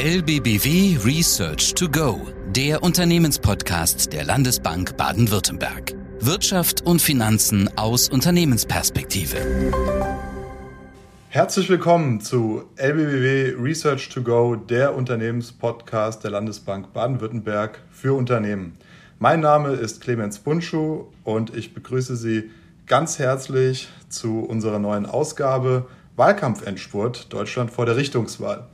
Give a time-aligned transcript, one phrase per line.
[0.00, 5.92] LBBW Research to Go, der Unternehmenspodcast der Landesbank Baden-Württemberg.
[6.20, 9.38] Wirtschaft und Finanzen aus Unternehmensperspektive.
[11.30, 18.78] Herzlich willkommen zu LBBW Research to Go, der Unternehmenspodcast der Landesbank Baden-Württemberg für Unternehmen.
[19.18, 22.52] Mein Name ist Clemens Bunschuh und ich begrüße Sie
[22.86, 28.68] ganz herzlich zu unserer neuen Ausgabe Wahlkampfendspurt Deutschland vor der Richtungswahl.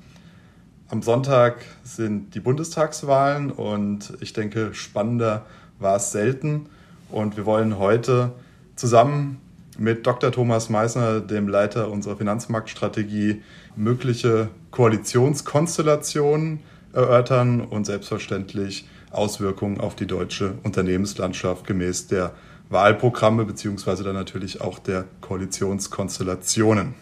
[0.89, 5.47] Am Sonntag sind die Bundestagswahlen und ich denke, spannender
[5.79, 6.67] war es selten.
[7.11, 8.33] Und wir wollen heute
[8.77, 9.41] zusammen
[9.79, 10.31] mit Dr.
[10.31, 13.43] Thomas Meissner, dem Leiter unserer Finanzmarktstrategie,
[13.77, 16.61] mögliche Koalitionskonstellationen
[16.93, 22.33] erörtern und selbstverständlich Auswirkungen auf die deutsche Unternehmenslandschaft gemäß der
[22.69, 26.95] Wahlprogramme beziehungsweise dann natürlich auch der Koalitionskonstellationen.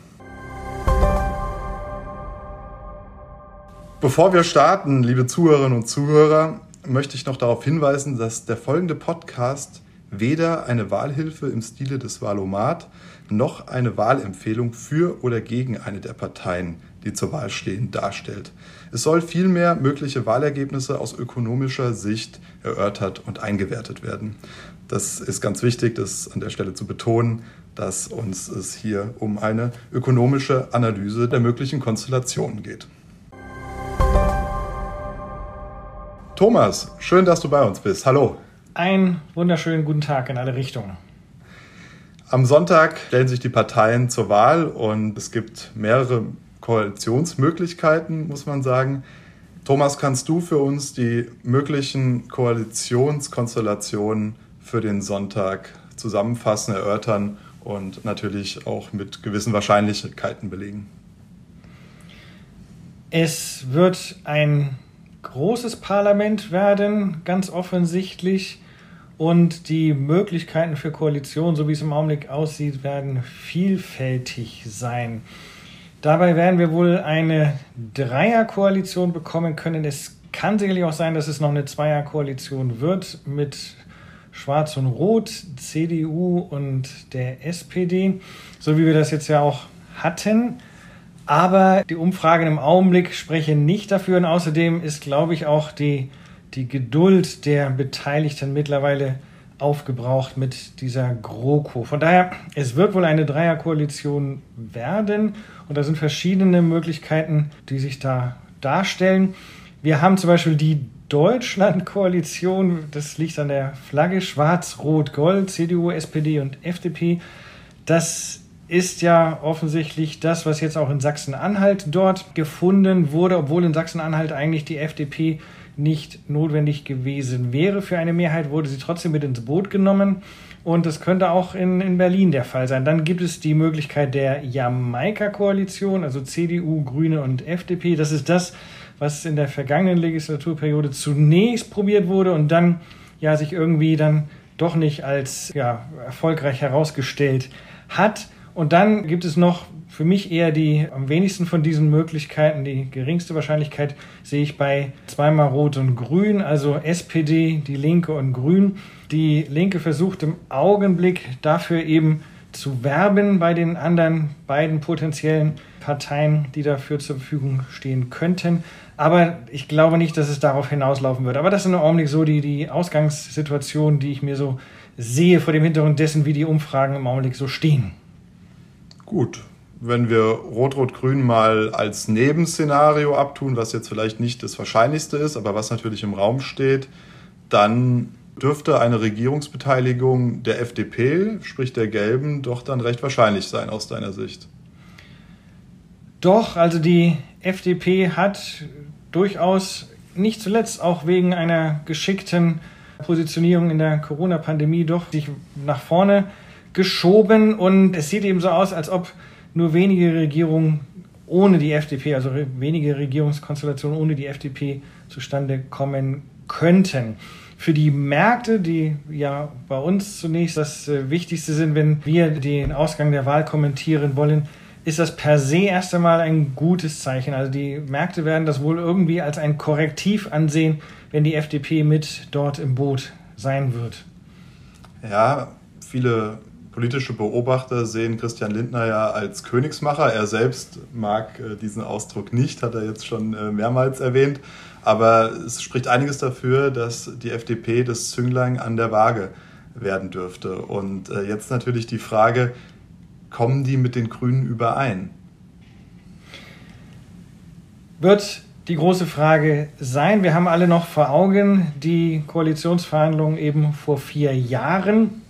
[4.03, 8.97] Bevor wir starten, liebe Zuhörerinnen und Zuhörer, möchte ich noch darauf hinweisen, dass der folgende
[8.97, 12.89] Podcast weder eine Wahlhilfe im Stile des Wahlomat
[13.29, 18.51] noch eine Wahlempfehlung für oder gegen eine der Parteien, die zur Wahl stehen, darstellt.
[18.91, 24.35] Es soll vielmehr mögliche Wahlergebnisse aus ökonomischer Sicht erörtert und eingewertet werden.
[24.89, 27.43] Das ist ganz wichtig, das an der Stelle zu betonen,
[27.77, 32.89] dass uns es hier um eine ökonomische Analyse der möglichen Konstellationen geht.
[36.37, 38.07] Thomas, schön, dass du bei uns bist.
[38.07, 38.39] Hallo.
[38.73, 40.97] Einen wunderschönen guten Tag in alle Richtungen.
[42.31, 46.25] Am Sonntag stellen sich die Parteien zur Wahl und es gibt mehrere
[46.63, 49.05] Koalitionsmöglichkeiten, muss man sagen.
[49.67, 58.67] Thomas, kannst du für uns die möglichen Koalitionskonstellationen für den Sonntag zusammenfassen, erörtern und natürlich
[58.67, 60.89] auch mit gewissen Wahrscheinlichkeiten belegen?
[63.11, 64.79] Es wird ein
[65.23, 68.59] großes Parlament werden, ganz offensichtlich.
[69.19, 75.23] Und die Möglichkeiten für Koalition, so wie es im Augenblick aussieht, werden vielfältig sein.
[76.01, 77.53] Dabei werden wir wohl eine
[77.95, 79.85] Dreierkoalition bekommen können.
[79.85, 83.77] Es kann sicherlich auch sein, dass es noch eine Zweierkoalition wird mit
[84.33, 88.21] Schwarz und Rot, CDU und der SPD,
[88.59, 90.57] so wie wir das jetzt ja auch hatten.
[91.33, 94.19] Aber die Umfragen im Augenblick sprechen nicht dafür.
[94.19, 96.11] Und außerdem ist, glaube ich, auch die,
[96.53, 99.15] die Geduld der Beteiligten mittlerweile
[99.59, 101.85] aufgebraucht mit dieser GroKo.
[101.85, 105.37] Von daher, es wird wohl eine Dreierkoalition werden.
[105.71, 109.35] Und da sind verschiedene Möglichkeiten, die sich da darstellen.
[109.81, 116.59] Wir haben zum Beispiel die Deutschland-Koalition, das liegt an der Flagge Schwarz-Rot-Gold, CDU, SPD und
[116.63, 117.21] FDP.
[117.87, 118.42] Das
[118.73, 124.33] ist ja offensichtlich das, was jetzt auch in Sachsen-Anhalt dort gefunden wurde, obwohl in Sachsen-Anhalt
[124.33, 125.41] eigentlich die FDP
[125.77, 130.23] nicht notwendig gewesen wäre für eine Mehrheit, wurde sie trotzdem mit ins Boot genommen.
[130.65, 132.87] Und das könnte auch in, in Berlin der Fall sein.
[132.87, 137.95] Dann gibt es die Möglichkeit der Jamaika-Koalition, also CDU, Grüne und FDP.
[137.95, 138.55] Das ist das,
[138.99, 142.81] was in der vergangenen Legislaturperiode zunächst probiert wurde und dann
[143.21, 147.51] ja sich irgendwie dann doch nicht als ja, erfolgreich herausgestellt
[147.91, 148.29] hat.
[148.55, 152.91] Und dann gibt es noch für mich eher die am wenigsten von diesen Möglichkeiten, die
[152.91, 158.77] geringste Wahrscheinlichkeit sehe ich bei zweimal Rot und Grün, also SPD, die Linke und Grün.
[159.11, 166.47] Die Linke versucht im Augenblick dafür eben zu werben bei den anderen beiden potenziellen Parteien,
[166.55, 168.65] die dafür zur Verfügung stehen könnten.
[168.97, 171.37] Aber ich glaube nicht, dass es darauf hinauslaufen wird.
[171.37, 174.59] Aber das sind im Augenblick so die, die Ausgangssituationen, die ich mir so
[174.97, 177.93] sehe vor dem Hintergrund dessen, wie die Umfragen im Augenblick so stehen.
[179.13, 179.41] Gut,
[179.79, 185.55] wenn wir Rot-Rot-Grün mal als Nebenszenario abtun, was jetzt vielleicht nicht das Wahrscheinlichste ist, aber
[185.55, 186.89] was natürlich im Raum steht,
[187.51, 193.87] dann dürfte eine Regierungsbeteiligung der FDP, sprich der Gelben, doch dann recht wahrscheinlich sein aus
[193.87, 194.49] deiner Sicht.
[196.23, 198.65] Doch, also die FDP hat
[199.11, 202.61] durchaus nicht zuletzt auch wegen einer geschickten
[203.05, 205.29] Positionierung in der Corona-Pandemie doch sich
[205.67, 206.29] nach vorne
[206.73, 209.13] geschoben und es sieht eben so aus, als ob
[209.55, 210.81] nur wenige Regierungen
[211.27, 217.17] ohne die FDP, also wenige Regierungskonstellationen ohne die FDP zustande kommen könnten.
[217.57, 222.73] Für die Märkte, die ja bei uns zunächst das äh, Wichtigste sind, wenn wir den
[222.73, 224.49] Ausgang der Wahl kommentieren wollen,
[224.85, 227.35] ist das per se erst einmal ein gutes Zeichen.
[227.35, 230.81] Also die Märkte werden das wohl irgendwie als ein Korrektiv ansehen,
[231.13, 234.05] wenn die FDP mit dort im Boot sein wird.
[235.09, 235.53] Ja,
[235.87, 236.39] viele
[236.73, 240.13] politische Beobachter sehen Christian Lindner ja als Königsmacher.
[240.13, 244.41] Er selbst mag äh, diesen Ausdruck nicht, hat er jetzt schon äh, mehrmals erwähnt.
[244.83, 249.29] Aber es spricht einiges dafür, dass die FDP das Zünglein an der Waage
[249.75, 250.63] werden dürfte.
[250.63, 252.53] Und äh, jetzt natürlich die Frage,
[253.31, 255.11] kommen die mit den Grünen überein?
[258.01, 260.23] Wird die große Frage sein.
[260.23, 265.23] Wir haben alle noch vor Augen die Koalitionsverhandlungen eben vor vier Jahren,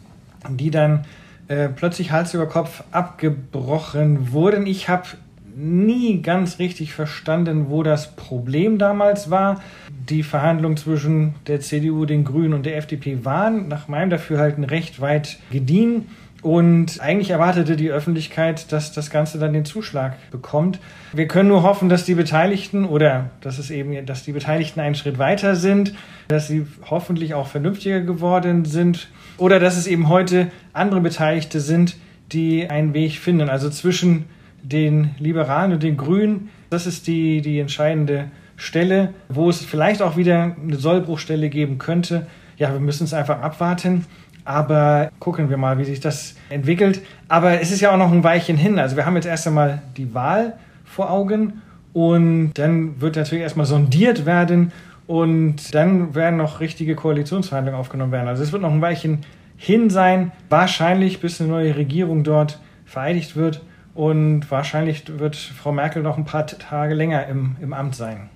[0.49, 1.05] die dann
[1.49, 4.67] äh, plötzlich Hals über Kopf abgebrochen wurden.
[4.67, 5.09] Ich habe
[5.55, 9.61] nie ganz richtig verstanden, wo das Problem damals war.
[10.09, 15.01] Die Verhandlungen zwischen der CDU, den Grünen und der FDP waren nach meinem Dafürhalten recht
[15.01, 16.07] weit gediehen.
[16.43, 20.81] Und eigentlich erwartete die Öffentlichkeit, dass das Ganze dann den Zuschlag bekommt.
[21.13, 24.97] Wir können nur hoffen, dass die Beteiligten oder dass es eben, dass die Beteiligten einen
[24.97, 25.95] Schritt weiter sind,
[26.27, 31.97] dass sie hoffentlich auch vernünftiger geworden sind oder dass es eben heute andere Beteiligte sind,
[32.33, 33.49] die einen Weg finden.
[33.49, 34.27] Also zwischen
[34.63, 40.17] den Liberalen und den Grünen, das ist die, die entscheidende Stelle, wo es vielleicht auch
[40.17, 42.27] wieder eine Sollbruchstelle geben könnte.
[42.57, 44.07] Ja, wir müssen es einfach abwarten.
[44.45, 47.01] Aber gucken wir mal, wie sich das entwickelt.
[47.29, 48.79] Aber es ist ja auch noch ein Weilchen hin.
[48.79, 50.55] Also wir haben jetzt erst einmal die Wahl
[50.85, 51.63] vor Augen
[51.93, 54.73] und dann wird natürlich erstmal sondiert werden
[55.07, 58.29] und dann werden noch richtige Koalitionsverhandlungen aufgenommen werden.
[58.29, 59.21] Also es wird noch ein Weilchen
[59.57, 63.63] hin sein, wahrscheinlich bis eine neue Regierung dort vereidigt wird
[63.95, 68.31] und wahrscheinlich wird Frau Merkel noch ein paar Tage länger im, im Amt sein.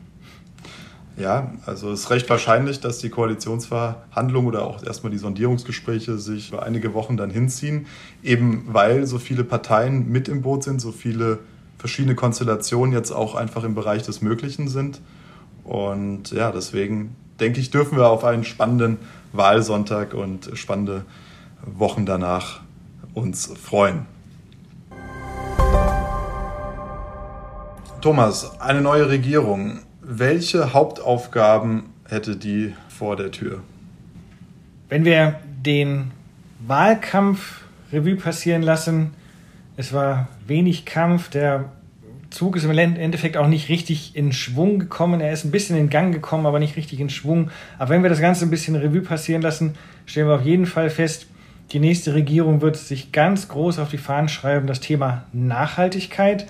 [1.19, 6.51] Ja, also es ist recht wahrscheinlich, dass die Koalitionsverhandlungen oder auch erstmal die Sondierungsgespräche sich
[6.51, 7.87] über einige Wochen dann hinziehen,
[8.23, 11.39] eben weil so viele Parteien mit im Boot sind, so viele
[11.79, 15.01] verschiedene Konstellationen jetzt auch einfach im Bereich des Möglichen sind.
[15.67, 18.99] Und ja, deswegen denke ich, dürfen wir auf einen spannenden
[19.33, 21.05] Wahlsonntag und spannende
[21.65, 22.61] Wochen danach
[23.15, 24.07] uns freuen.
[28.01, 29.81] Thomas, eine neue Regierung.
[30.01, 33.61] Welche Hauptaufgaben hätte die vor der Tür?
[34.89, 36.13] Wenn wir den
[36.65, 39.15] Wahlkampf Revue passieren lassen,
[39.77, 41.73] es war wenig Kampf, der
[42.37, 45.23] Zug ist im Endeffekt auch nicht richtig in Schwung gekommen.
[45.23, 47.51] Er ist ein bisschen in Gang gekommen, aber nicht richtig in Schwung.
[47.79, 49.75] Aber wenn wir das Ganze ein bisschen Revue passieren lassen,
[50.05, 51.29] stellen wir auf jeden Fall fest,
[51.73, 56.47] die nächste Regierung wird sich ganz groß auf die Fahnen schreiben, das Thema Nachhaltigkeit.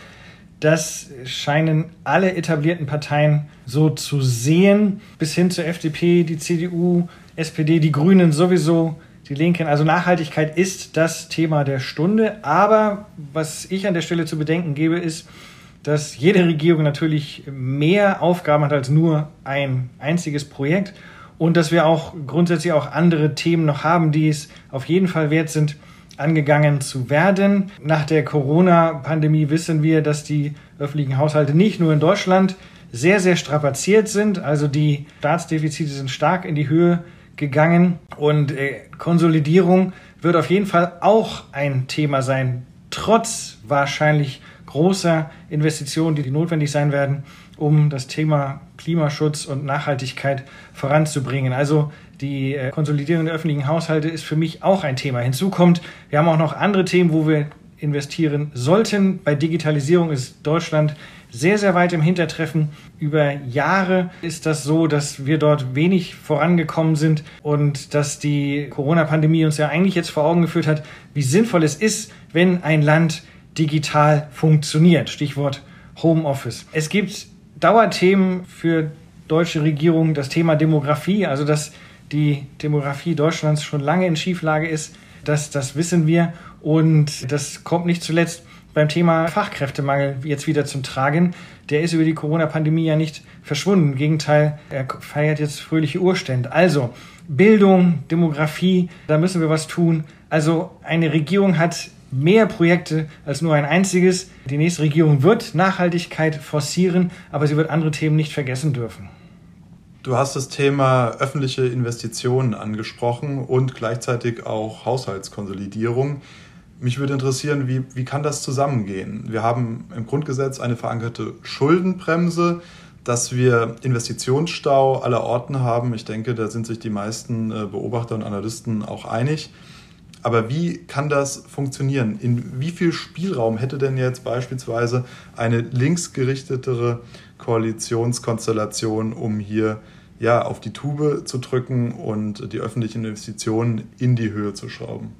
[0.59, 7.79] Das scheinen alle etablierten Parteien so zu sehen, bis hin zur FDP, die CDU, SPD,
[7.79, 8.97] die Grünen sowieso,
[9.29, 9.69] die Linken.
[9.69, 12.45] Also Nachhaltigkeit ist das Thema der Stunde.
[12.45, 15.29] Aber was ich an der Stelle zu bedenken gebe, ist,
[15.87, 20.93] dass jede Regierung natürlich mehr Aufgaben hat als nur ein einziges Projekt
[21.39, 25.31] und dass wir auch grundsätzlich auch andere Themen noch haben, die es auf jeden Fall
[25.31, 25.77] wert sind,
[26.17, 27.71] angegangen zu werden.
[27.81, 32.57] Nach der Corona-Pandemie wissen wir, dass die öffentlichen Haushalte nicht nur in Deutschland
[32.91, 34.41] sehr, sehr strapaziert sind.
[34.41, 37.05] Also die Staatsdefizite sind stark in die Höhe
[37.37, 45.31] gegangen und äh, Konsolidierung wird auf jeden Fall auch ein Thema sein, trotz wahrscheinlich großer
[45.49, 47.23] Investitionen, die notwendig sein werden,
[47.57, 51.53] um das Thema Klimaschutz und Nachhaltigkeit voranzubringen.
[51.53, 55.21] Also die äh, Konsolidierung der öffentlichen Haushalte ist für mich auch ein Thema.
[55.21, 57.47] Hinzu kommt, wir haben auch noch andere Themen, wo wir
[57.79, 59.21] investieren sollten.
[59.23, 60.95] Bei Digitalisierung ist Deutschland
[61.31, 62.71] sehr, sehr weit im Hintertreffen.
[62.99, 69.45] Über Jahre ist das so, dass wir dort wenig vorangekommen sind und dass die Corona-Pandemie
[69.45, 70.83] uns ja eigentlich jetzt vor Augen geführt hat,
[71.13, 73.23] wie sinnvoll es ist, wenn ein Land
[73.59, 75.11] digital funktioniert.
[75.11, 75.63] Stichwort
[76.03, 76.67] Homeoffice.
[76.73, 77.27] Es gibt
[77.59, 78.91] Dauerthemen für
[79.29, 81.73] deutsche Regierungen, das Thema Demografie, also dass
[82.13, 84.95] die Demografie Deutschlands schon lange in Schieflage ist.
[85.25, 86.33] Das, das wissen wir.
[86.61, 88.43] Und das kommt nicht zuletzt
[88.75, 91.35] beim Thema Fachkräftemangel jetzt wieder zum Tragen.
[91.71, 93.93] Der ist über die Corona-Pandemie ja nicht verschwunden.
[93.93, 96.53] Im Gegenteil, er feiert jetzt fröhliche Urstände.
[96.53, 96.91] Also
[97.27, 100.05] Bildung, Demografie, da müssen wir was tun.
[100.29, 104.31] Also eine Regierung hat mehr Projekte als nur ein einziges.
[104.49, 109.09] Die nächste Regierung wird Nachhaltigkeit forcieren, aber sie wird andere Themen nicht vergessen dürfen.
[110.03, 116.23] Du hast das Thema öffentliche Investitionen angesprochen und gleichzeitig auch Haushaltskonsolidierung.
[116.79, 119.25] Mich würde interessieren, wie, wie kann das zusammengehen?
[119.29, 122.61] Wir haben im Grundgesetz eine verankerte Schuldenbremse,
[123.03, 125.95] dass wir Investitionsstau aller Orten haben.
[125.95, 129.51] Ich denke, da sind sich die meisten äh, Beobachter und Analysten auch einig.
[130.23, 132.19] Aber wie kann das funktionieren?
[132.21, 135.05] In wie viel Spielraum hätte denn jetzt beispielsweise
[135.37, 137.01] eine linksgerichtetere
[137.39, 139.81] Koalitionskonstellation, um hier
[140.19, 145.13] ja, auf die Tube zu drücken und die öffentlichen Investitionen in die Höhe zu schrauben?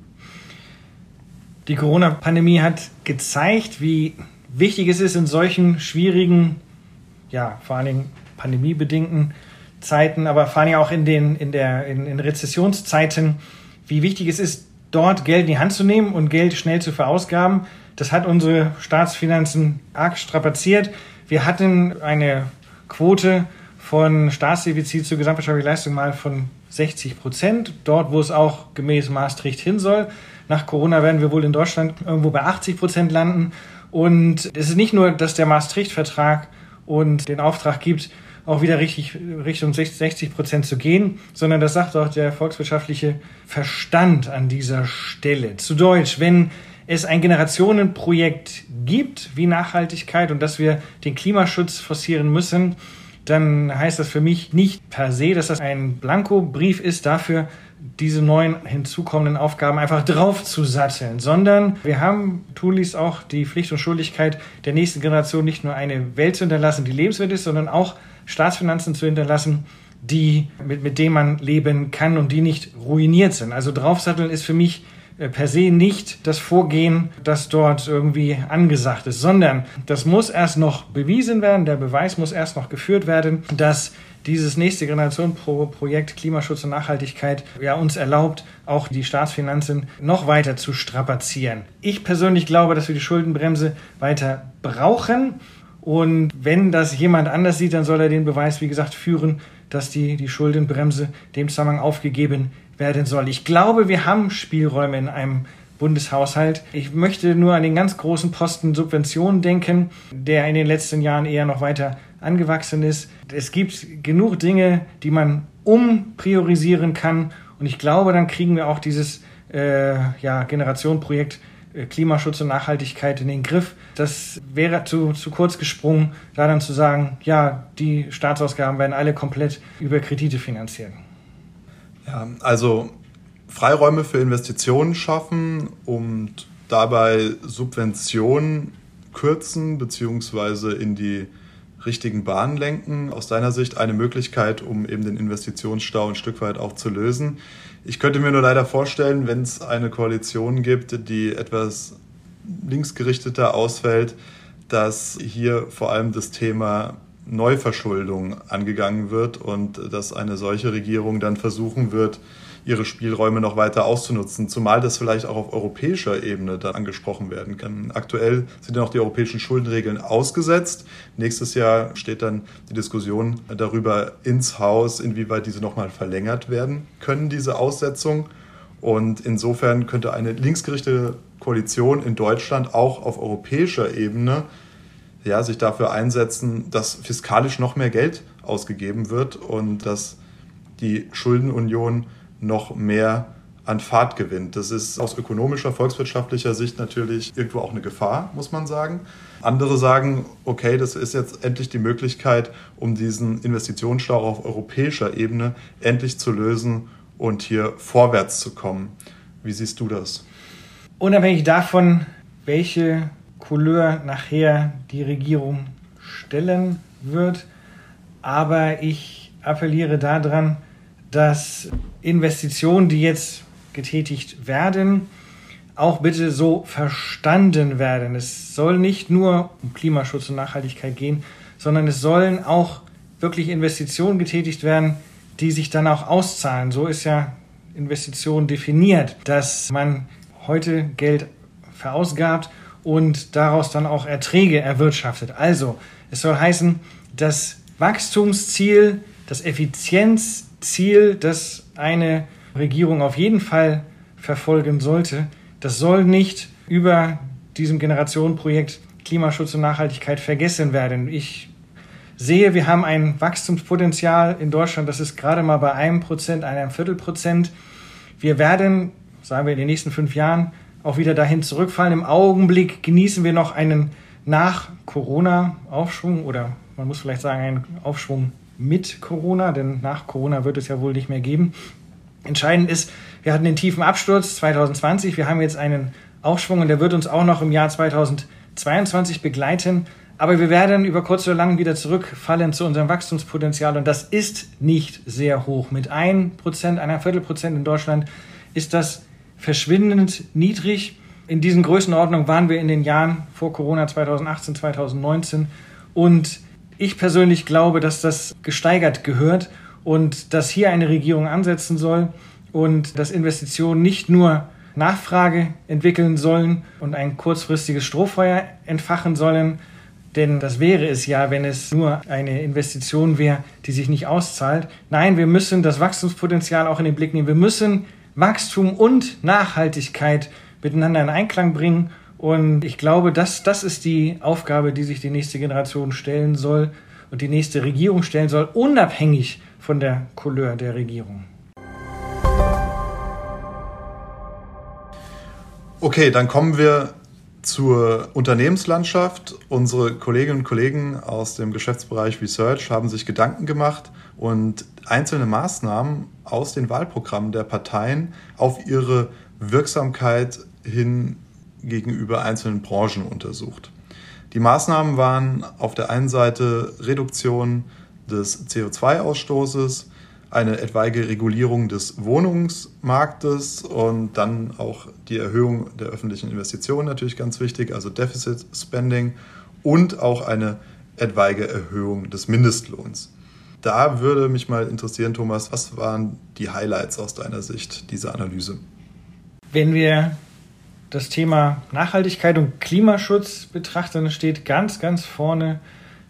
[1.69, 4.15] Die Corona-Pandemie hat gezeigt, wie
[4.49, 6.57] wichtig es ist, in solchen schwierigen,
[7.31, 9.35] ja, vor allen Dingen pandemiebedingten
[9.81, 13.37] Zeiten, aber vor allem auch in den in der in, in Rezessionszeiten,
[13.87, 14.66] wie wichtig es ist,
[14.97, 17.67] dort Geld in die Hand zu nehmen und Geld schnell zu verausgaben.
[17.97, 20.91] Das hat unsere Staatsfinanzen arg strapaziert.
[21.29, 22.47] Wir hatten eine
[22.89, 23.45] Quote
[23.79, 29.61] von Staatsdefizit zur gesamtwirtschaftlichen Leistung mal von 60 Prozent, dort wo es auch gemäß Maastricht
[29.61, 30.09] hin soll.
[30.49, 33.53] Nach Corona werden wir wohl in Deutschland irgendwo bei 80 Prozent landen.
[33.91, 36.49] Und es ist nicht nur, dass der Maastricht-Vertrag
[36.87, 38.11] und den Auftrag gibt,
[38.47, 44.29] auch wieder richtig Richtung 60 Prozent zu gehen, sondern das sagt auch der volkswirtschaftliche Verstand
[44.29, 45.57] an dieser Stelle.
[45.57, 46.51] Zu Deutsch, wenn
[46.87, 52.77] es ein Generationenprojekt gibt wie Nachhaltigkeit und dass wir den Klimaschutz forcieren müssen,
[53.25, 57.49] dann heißt das für mich nicht per se, dass das ein Blankobrief ist dafür,
[57.79, 63.73] diese neuen hinzukommenden Aufgaben einfach drauf zu satteln, sondern wir haben Tulis auch die Pflicht
[63.73, 67.69] und Schuldigkeit der nächsten Generation nicht nur eine Welt zu hinterlassen, die lebenswert ist, sondern
[67.69, 69.65] auch Staatsfinanzen zu hinterlassen,
[70.03, 73.53] die, mit, mit denen man leben kann und die nicht ruiniert sind.
[73.53, 74.85] Also draufsatteln ist für mich
[75.19, 80.59] äh, per se nicht das Vorgehen, das dort irgendwie angesagt ist, sondern das muss erst
[80.59, 83.93] noch bewiesen werden, der Beweis muss erst noch geführt werden, dass
[84.27, 90.73] dieses nächste Generation-Projekt Klimaschutz und Nachhaltigkeit ja, uns erlaubt, auch die Staatsfinanzen noch weiter zu
[90.73, 91.63] strapazieren.
[91.81, 95.35] Ich persönlich glaube, dass wir die Schuldenbremse weiter brauchen.
[95.81, 99.41] Und wenn das jemand anders sieht, dann soll er den Beweis, wie gesagt, führen,
[99.71, 103.29] dass die, die Schuldenbremse dem Zusammenhang aufgegeben werden soll.
[103.29, 105.47] Ich glaube, wir haben Spielräume in einem
[105.79, 106.63] Bundeshaushalt.
[106.73, 111.27] Ich möchte nur an den ganz großen Posten Subventionen denken, der in den letzten Jahren
[111.27, 113.11] eher noch weiter angewachsen ist.
[113.33, 117.33] Es gibt genug Dinge, die man umpriorisieren kann.
[117.59, 121.41] Und ich glaube, dann kriegen wir auch dieses äh, ja, Generationenprojekt
[121.75, 123.75] äh, Klimaschutz und Nachhaltigkeit in den Griff.
[123.95, 129.15] Das wäre zu, zu kurz gesprungen, da dann zu sagen, ja, die Staatsausgaben werden alle
[129.15, 130.93] komplett über Kredite finanziert.
[132.07, 132.91] Ja, also
[133.49, 138.73] Freiräume für Investitionen schaffen und dabei Subventionen
[139.13, 140.73] kürzen bzw.
[140.73, 141.27] in die
[141.87, 143.13] richtigen Bahnen lenken.
[143.13, 147.39] Aus deiner Sicht eine Möglichkeit, um eben den Investitionsstau ein Stück weit auch zu lösen.
[147.85, 151.95] Ich könnte mir nur leider vorstellen, wenn es eine Koalition gibt, die etwas
[152.69, 154.15] linksgerichteter ausfällt,
[154.69, 161.37] dass hier vor allem das Thema Neuverschuldung angegangen wird und dass eine solche Regierung dann
[161.37, 162.21] versuchen wird,
[162.67, 167.57] ihre Spielräume noch weiter auszunutzen, zumal das vielleicht auch auf europäischer Ebene dann angesprochen werden
[167.57, 167.93] kann.
[167.93, 170.85] Aktuell sind ja noch die europäischen Schuldenregeln ausgesetzt.
[171.17, 177.29] Nächstes Jahr steht dann die Diskussion darüber ins Haus, inwieweit diese nochmal verlängert werden können,
[177.29, 178.29] diese Aussetzung.
[178.81, 184.43] Und insofern könnte eine linksgerichtete Koalition in Deutschland auch auf europäischer Ebene
[185.23, 190.17] ja, sich dafür einsetzen, dass fiskalisch noch mehr Geld ausgegeben wird und dass
[190.81, 192.07] die Schuldenunion
[192.41, 193.27] noch mehr
[193.67, 194.57] an Fahrt gewinnt.
[194.57, 199.01] Das ist aus ökonomischer, volkswirtschaftlicher Sicht natürlich irgendwo auch eine Gefahr, muss man sagen.
[199.43, 205.55] Andere sagen, okay, das ist jetzt endlich die Möglichkeit, um diesen Investitionsstau auf europäischer Ebene
[205.81, 206.89] endlich zu lösen
[207.19, 208.91] und hier vorwärts zu kommen.
[209.43, 210.25] Wie siehst du das?
[210.99, 212.07] Unabhängig davon,
[212.45, 215.67] welche Couleur nachher die Regierung
[216.01, 217.47] stellen wird,
[218.23, 220.57] aber ich appelliere daran,
[221.11, 221.69] dass
[222.03, 225.09] Investitionen, die jetzt getätigt werden,
[225.75, 228.15] auch bitte so verstanden werden.
[228.15, 231.23] Es soll nicht nur um Klimaschutz und Nachhaltigkeit gehen,
[231.59, 232.81] sondern es sollen auch
[233.21, 234.97] wirklich Investitionen getätigt werden,
[235.41, 236.73] die sich dann auch auszahlen.
[236.73, 237.33] So ist ja
[237.75, 240.07] Investition definiert, dass man
[240.47, 241.27] heute Geld
[241.75, 242.49] verausgabt
[242.83, 245.33] und daraus dann auch Erträge erwirtschaftet.
[245.33, 245.79] Also,
[246.11, 246.81] es soll heißen,
[247.15, 249.41] das Wachstumsziel, das
[250.61, 253.85] Effizienzziel, das eine Regierung auf jeden Fall
[254.17, 255.27] verfolgen sollte,
[255.61, 257.19] das soll nicht über
[257.57, 261.09] diesem Generationenprojekt Klimaschutz und Nachhaltigkeit vergessen werden.
[261.09, 261.49] Ich
[262.17, 266.71] sehe, wir haben ein Wachstumspotenzial in Deutschland, das ist gerade mal bei einem Prozent, einem
[266.71, 267.53] Viertelprozent.
[268.19, 271.93] Wir werden, sagen wir in den nächsten fünf Jahren, auch wieder dahin zurückfallen.
[271.93, 273.91] Im Augenblick genießen wir noch einen
[274.25, 280.69] Nach-Corona-Aufschwung oder man muss vielleicht sagen, einen Aufschwung mit Corona, denn nach Corona wird es
[280.69, 281.53] ja wohl nicht mehr geben.
[282.25, 282.91] Entscheidend ist,
[283.23, 287.07] wir hatten den tiefen Absturz 2020, wir haben jetzt einen Aufschwung und der wird uns
[287.07, 289.87] auch noch im Jahr 2022 begleiten.
[290.19, 294.61] Aber wir werden über kurz oder lang wieder zurückfallen zu unserem Wachstumspotenzial und das ist
[294.61, 295.71] nicht sehr hoch.
[295.71, 298.07] Mit 1%, einer Viertelprozent in Deutschland
[298.55, 299.05] ist das
[299.37, 300.99] verschwindend niedrig
[301.29, 305.49] In diesen Größenordnungen waren wir in den Jahren vor Corona 2018, 2019
[305.93, 306.39] und
[306.79, 309.51] ich persönlich glaube, dass das gesteigert gehört
[309.85, 312.09] und dass hier eine Regierung ansetzen soll
[312.53, 319.59] und dass Investitionen nicht nur Nachfrage entwickeln sollen und ein kurzfristiges Strohfeuer entfachen sollen,
[320.17, 324.67] denn das wäre es ja, wenn es nur eine Investition wäre, die sich nicht auszahlt.
[324.89, 327.29] Nein, wir müssen das Wachstumspotenzial auch in den Blick nehmen.
[327.29, 330.31] Wir müssen Wachstum und Nachhaltigkeit
[330.63, 331.91] miteinander in Einklang bringen.
[332.19, 336.71] Und ich glaube, dass das ist die Aufgabe, die sich die nächste Generation stellen soll
[337.11, 341.25] und die nächste Regierung stellen soll, unabhängig von der Couleur der Regierung.
[345.81, 346.95] Okay, dann kommen wir
[347.43, 349.37] zur Unternehmenslandschaft.
[349.49, 356.07] Unsere Kolleginnen und Kollegen aus dem Geschäftsbereich Research haben sich Gedanken gemacht und einzelne Maßnahmen
[356.25, 361.17] aus den Wahlprogrammen der Parteien auf ihre Wirksamkeit hin
[361.63, 363.71] gegenüber einzelnen Branchen untersucht.
[364.33, 367.65] Die Maßnahmen waren auf der einen Seite Reduktion
[368.11, 369.87] des CO2-Ausstoßes,
[370.31, 377.41] eine etwaige Regulierung des Wohnungsmarktes und dann auch die Erhöhung der öffentlichen Investitionen natürlich ganz
[377.41, 379.15] wichtig, also Deficit Spending
[379.63, 380.57] und auch eine
[380.97, 383.13] etwaige Erhöhung des Mindestlohns.
[383.63, 388.59] Da würde mich mal interessieren, Thomas, was waren die Highlights aus deiner Sicht dieser Analyse?
[389.53, 390.17] Wenn wir
[390.91, 395.61] das Thema Nachhaltigkeit und Klimaschutz betrachten, steht ganz, ganz vorne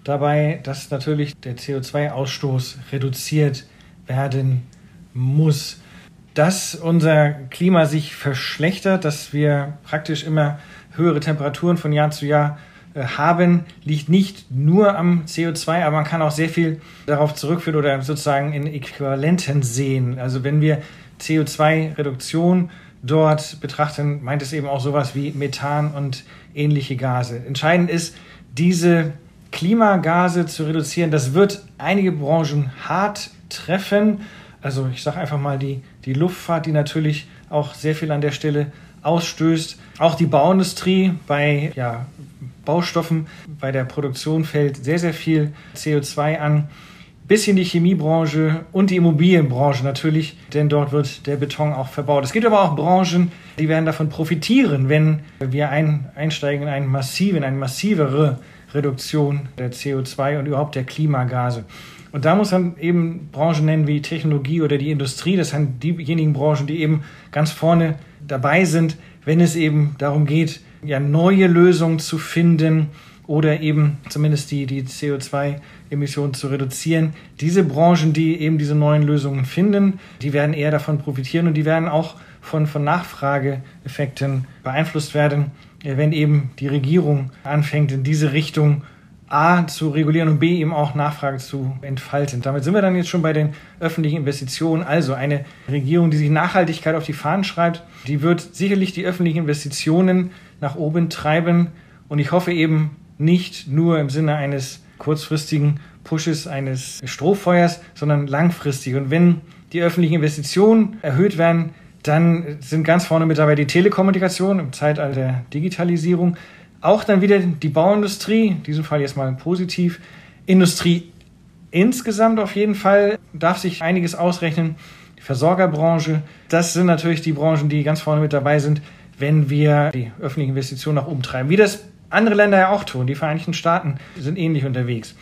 [0.04, 3.64] dabei, dass natürlich der CO2-Ausstoß reduziert
[4.06, 4.62] werden
[5.14, 5.80] muss.
[6.34, 10.58] Dass unser Klima sich verschlechtert, dass wir praktisch immer
[10.92, 12.58] höhere Temperaturen von Jahr zu Jahr
[12.94, 17.78] äh, haben, liegt nicht nur am CO2, aber man kann auch sehr viel darauf zurückführen
[17.78, 20.18] oder sozusagen in Äquivalenten sehen.
[20.18, 20.82] Also wenn wir
[21.20, 22.70] CO2-Reduktion
[23.06, 27.40] dort betrachten, meint es eben auch sowas wie Methan und ähnliche Gase.
[27.46, 28.16] Entscheidend ist,
[28.56, 29.12] diese
[29.52, 31.10] Klimagase zu reduzieren.
[31.10, 34.20] Das wird einige Branchen hart treffen.
[34.60, 38.32] Also ich sage einfach mal die, die Luftfahrt, die natürlich auch sehr viel an der
[38.32, 39.78] Stelle ausstößt.
[39.98, 42.06] Auch die Bauindustrie bei ja,
[42.64, 43.28] Baustoffen,
[43.60, 46.68] bei der Produktion fällt sehr, sehr viel CO2 an
[47.26, 52.24] bisschen die Chemiebranche und die Immobilienbranche natürlich, denn dort wird der Beton auch verbaut.
[52.24, 56.86] Es gibt aber auch Branchen, die werden davon profitieren, wenn wir ein, einsteigen in, einen
[56.86, 58.38] massiven, eine massivere
[58.72, 61.64] Reduktion der CO2 und überhaupt der Klimagase.
[62.12, 65.36] Und da muss man eben Branchen nennen wie Technologie oder die Industrie.
[65.36, 70.60] Das sind diejenigen Branchen, die eben ganz vorne dabei sind, wenn es eben darum geht,
[70.82, 72.88] ja, neue Lösungen zu finden,
[73.26, 77.14] oder eben zumindest die, die CO2-Emissionen zu reduzieren.
[77.40, 81.64] Diese Branchen, die eben diese neuen Lösungen finden, die werden eher davon profitieren und die
[81.64, 85.50] werden auch von, von Nachfrageeffekten beeinflusst werden,
[85.82, 88.82] wenn eben die Regierung anfängt, in diese Richtung
[89.28, 92.42] A zu regulieren und B eben auch Nachfrage zu entfalten.
[92.42, 94.84] Damit sind wir dann jetzt schon bei den öffentlichen Investitionen.
[94.84, 99.38] Also eine Regierung, die sich Nachhaltigkeit auf die Fahnen schreibt, die wird sicherlich die öffentlichen
[99.38, 101.68] Investitionen nach oben treiben.
[102.08, 108.94] Und ich hoffe eben, nicht nur im Sinne eines kurzfristigen Pushes, eines Strohfeuers, sondern langfristig.
[108.94, 109.40] Und wenn
[109.72, 111.70] die öffentlichen Investitionen erhöht werden,
[112.02, 116.36] dann sind ganz vorne mit dabei die Telekommunikation im Zeitalter der Digitalisierung.
[116.80, 120.00] Auch dann wieder die Bauindustrie, in diesem Fall jetzt mal positiv.
[120.46, 121.10] Industrie
[121.72, 124.76] insgesamt auf jeden Fall darf sich einiges ausrechnen.
[125.18, 128.82] Die Versorgerbranche, das sind natürlich die Branchen, die ganz vorne mit dabei sind,
[129.18, 131.48] wenn wir die öffentlichen Investitionen nach oben treiben.
[131.48, 133.06] Wie das andere Länder ja auch tun.
[133.06, 135.14] Die Vereinigten Staaten sind ähnlich unterwegs.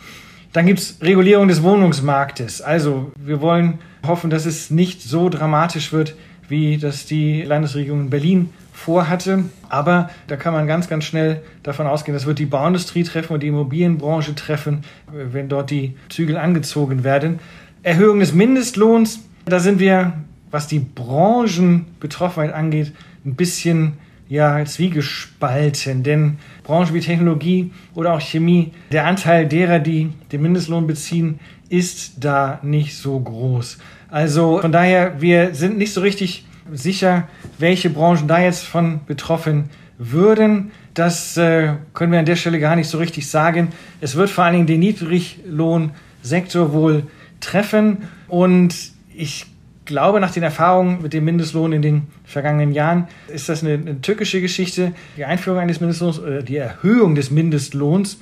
[0.53, 2.61] Dann gibt es Regulierung des Wohnungsmarktes.
[2.61, 6.15] Also wir wollen hoffen, dass es nicht so dramatisch wird,
[6.47, 9.45] wie das die Landesregierung in Berlin vorhatte.
[9.67, 13.43] Aber da kann man ganz, ganz schnell davon ausgehen, das wird die Bauindustrie treffen und
[13.43, 17.39] die Immobilienbranche treffen, wenn dort die Zügel angezogen werden.
[17.83, 20.13] Erhöhung des Mindestlohns, da sind wir,
[20.51, 22.93] was die Branchenbetroffenheit angeht,
[23.25, 23.93] ein bisschen
[24.27, 30.87] ja zwiegespalten, denn Branchen wie Technologie oder auch Chemie, der Anteil derer, die den Mindestlohn
[30.87, 33.77] beziehen, ist da nicht so groß.
[34.09, 37.27] Also von daher, wir sind nicht so richtig sicher,
[37.59, 40.71] welche Branchen da jetzt von betroffen würden.
[40.93, 43.69] Das äh, können wir an der Stelle gar nicht so richtig sagen.
[44.01, 47.03] Es wird vor allen Dingen den Niedriglohnsektor wohl
[47.39, 48.73] treffen und
[49.13, 49.45] ich
[49.85, 54.01] glaube, nach den Erfahrungen mit dem Mindestlohn in den vergangenen Jahren ist das eine, eine
[54.01, 54.93] türkische Geschichte.
[55.17, 58.19] Die Einführung eines Mindestlohns oder die Erhöhung des Mindestlohns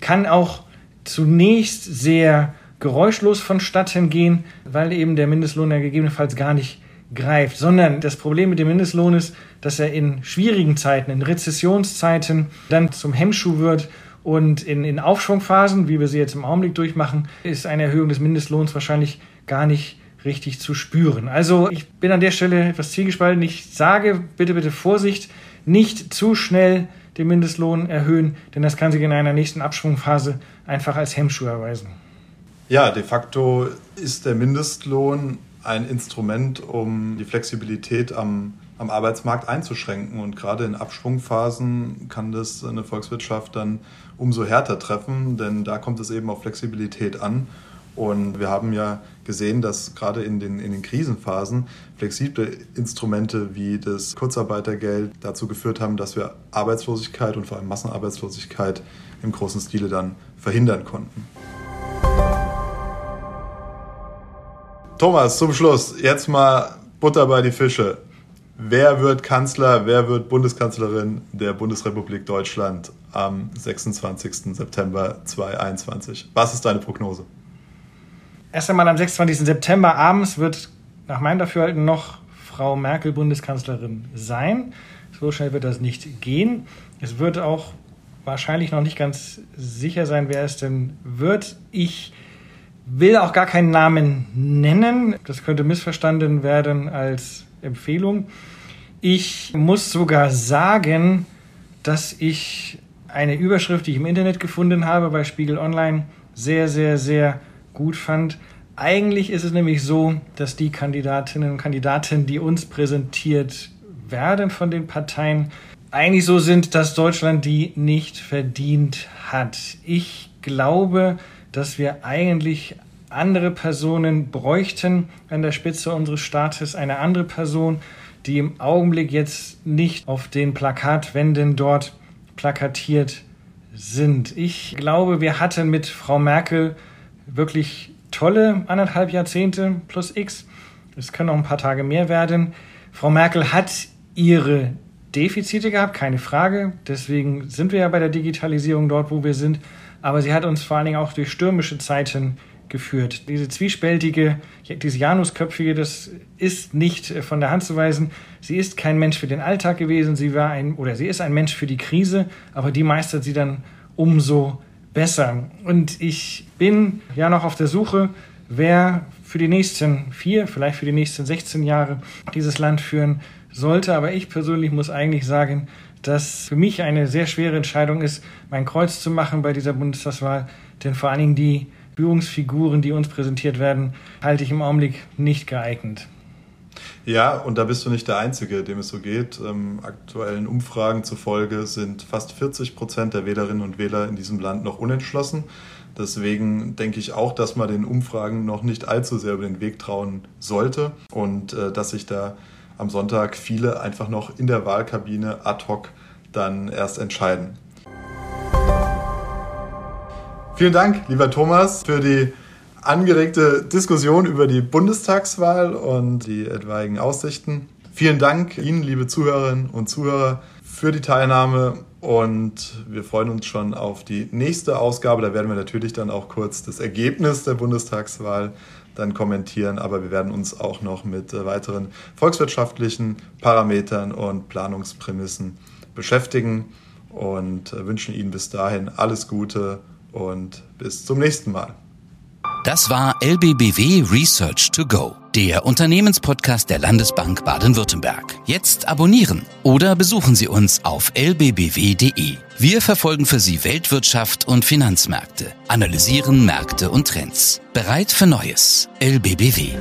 [0.00, 0.64] kann auch
[1.04, 6.80] zunächst sehr geräuschlos vonstatten gehen, weil eben der Mindestlohn ja gegebenenfalls gar nicht
[7.14, 12.46] greift, sondern das Problem mit dem Mindestlohn ist, dass er in schwierigen Zeiten, in Rezessionszeiten
[12.68, 13.88] dann zum Hemmschuh wird
[14.22, 18.20] und in, in Aufschwungphasen, wie wir sie jetzt im Augenblick durchmachen, ist eine Erhöhung des
[18.20, 21.28] Mindestlohns wahrscheinlich gar nicht richtig zu spüren.
[21.28, 23.42] Also ich bin an der Stelle etwas zielgespalten.
[23.42, 25.30] Ich sage bitte, bitte Vorsicht,
[25.66, 30.96] nicht zu schnell den Mindestlohn erhöhen, denn das kann sich in einer nächsten Abschwungphase einfach
[30.96, 31.88] als Hemmschuh erweisen.
[32.68, 40.20] Ja, de facto ist der Mindestlohn ein Instrument, um die Flexibilität am, am Arbeitsmarkt einzuschränken.
[40.20, 43.80] Und gerade in Abschwungphasen kann das eine Volkswirtschaft dann
[44.16, 47.46] umso härter treffen, denn da kommt es eben auf Flexibilität an.
[47.96, 53.78] Und wir haben ja gesehen, dass gerade in den, in den Krisenphasen flexible Instrumente wie
[53.78, 58.82] das Kurzarbeitergeld dazu geführt haben, dass wir Arbeitslosigkeit und vor allem Massenarbeitslosigkeit
[59.22, 61.26] im großen Stile dann verhindern konnten.
[64.98, 67.98] Thomas, zum Schluss, jetzt mal Butter bei die Fische.
[68.56, 74.54] Wer wird Kanzler, wer wird Bundeskanzlerin der Bundesrepublik Deutschland am 26.
[74.56, 76.30] September 2021?
[76.34, 77.24] Was ist deine Prognose?
[78.54, 79.38] Erst einmal am 26.
[79.38, 80.68] September abends wird
[81.08, 84.72] nach meinem Dafürhalten noch Frau Merkel Bundeskanzlerin sein.
[85.18, 86.68] So schnell wird das nicht gehen.
[87.00, 87.72] Es wird auch
[88.24, 91.56] wahrscheinlich noch nicht ganz sicher sein, wer es denn wird.
[91.72, 92.12] Ich
[92.86, 95.16] will auch gar keinen Namen nennen.
[95.24, 98.28] Das könnte missverstanden werden als Empfehlung.
[99.00, 101.26] Ich muss sogar sagen,
[101.82, 106.98] dass ich eine Überschrift, die ich im Internet gefunden habe bei Spiegel Online, sehr, sehr,
[106.98, 107.40] sehr
[107.74, 108.38] gut fand.
[108.76, 113.70] Eigentlich ist es nämlich so, dass die Kandidatinnen und Kandidaten, die uns präsentiert
[114.08, 115.50] werden von den Parteien,
[115.90, 119.58] eigentlich so sind, dass Deutschland die nicht verdient hat.
[119.84, 121.18] Ich glaube,
[121.52, 122.74] dass wir eigentlich
[123.10, 127.78] andere Personen bräuchten an der Spitze unseres Staates, eine andere Person,
[128.26, 131.94] die im Augenblick jetzt nicht auf den Plakatwänden dort
[132.34, 133.22] plakatiert
[133.74, 134.36] sind.
[134.36, 136.74] Ich glaube, wir hatten mit Frau Merkel
[137.26, 140.46] wirklich tolle anderthalb Jahrzehnte plus X.
[140.96, 142.52] Es können noch ein paar Tage mehr werden.
[142.92, 144.72] Frau Merkel hat ihre
[145.14, 146.72] Defizite gehabt, keine Frage.
[146.86, 149.60] Deswegen sind wir ja bei der Digitalisierung dort, wo wir sind.
[150.02, 152.36] Aber sie hat uns vor allen Dingen auch durch stürmische Zeiten
[152.68, 153.28] geführt.
[153.28, 158.10] Diese zwiespältige, diese Janusköpfige, das ist nicht von der Hand zu weisen.
[158.40, 160.16] Sie ist kein Mensch für den Alltag gewesen.
[160.16, 163.32] Sie war ein, oder sie ist ein Mensch für die Krise, aber die meistert sie
[163.32, 163.64] dann
[163.96, 164.62] umso
[164.94, 165.44] besser.
[165.64, 168.10] Und ich bin ja noch auf der Suche,
[168.48, 172.00] wer für die nächsten vier, vielleicht für die nächsten 16 Jahre
[172.34, 173.20] dieses Land führen
[173.52, 173.94] sollte.
[173.94, 175.68] Aber ich persönlich muss eigentlich sagen,
[176.02, 180.46] dass für mich eine sehr schwere Entscheidung ist, mein Kreuz zu machen bei dieser Bundestagswahl.
[180.82, 185.46] Denn vor allen Dingen die Führungsfiguren, die uns präsentiert werden, halte ich im Augenblick nicht
[185.46, 186.08] geeignet.
[187.06, 189.38] Ja, und da bist du nicht der Einzige, dem es so geht.
[189.38, 194.64] Ähm, aktuellen Umfragen zufolge sind fast 40 Prozent der Wählerinnen und Wähler in diesem Land
[194.64, 195.44] noch unentschlossen.
[195.98, 199.78] Deswegen denke ich auch, dass man den Umfragen noch nicht allzu sehr über den Weg
[199.78, 202.36] trauen sollte und äh, dass sich da
[202.78, 205.90] am Sonntag viele einfach noch in der Wahlkabine ad hoc
[206.32, 207.58] dann erst entscheiden.
[210.56, 212.32] Vielen Dank, lieber Thomas, für die
[212.84, 217.68] angeregte Diskussion über die Bundestagswahl und die etwaigen Aussichten.
[217.92, 223.72] Vielen Dank Ihnen, liebe Zuhörerinnen und Zuhörer, für die Teilnahme und wir freuen uns schon
[223.72, 225.22] auf die nächste Ausgabe.
[225.22, 228.52] Da werden wir natürlich dann auch kurz das Ergebnis der Bundestagswahl
[228.94, 235.58] dann kommentieren, aber wir werden uns auch noch mit weiteren volkswirtschaftlichen Parametern und Planungsprämissen
[235.94, 236.66] beschäftigen
[237.10, 239.80] und wünschen Ihnen bis dahin alles Gute
[240.12, 241.74] und bis zum nächsten Mal.
[242.64, 248.36] Das war LBBW Research to Go, der Unternehmenspodcast der Landesbank Baden-Württemberg.
[248.46, 252.38] Jetzt abonnieren oder besuchen Sie uns auf lbbw.de.
[252.56, 257.60] Wir verfolgen für Sie Weltwirtschaft und Finanzmärkte, analysieren Märkte und Trends.
[257.74, 258.88] Bereit für Neues.
[258.98, 259.72] LBBW.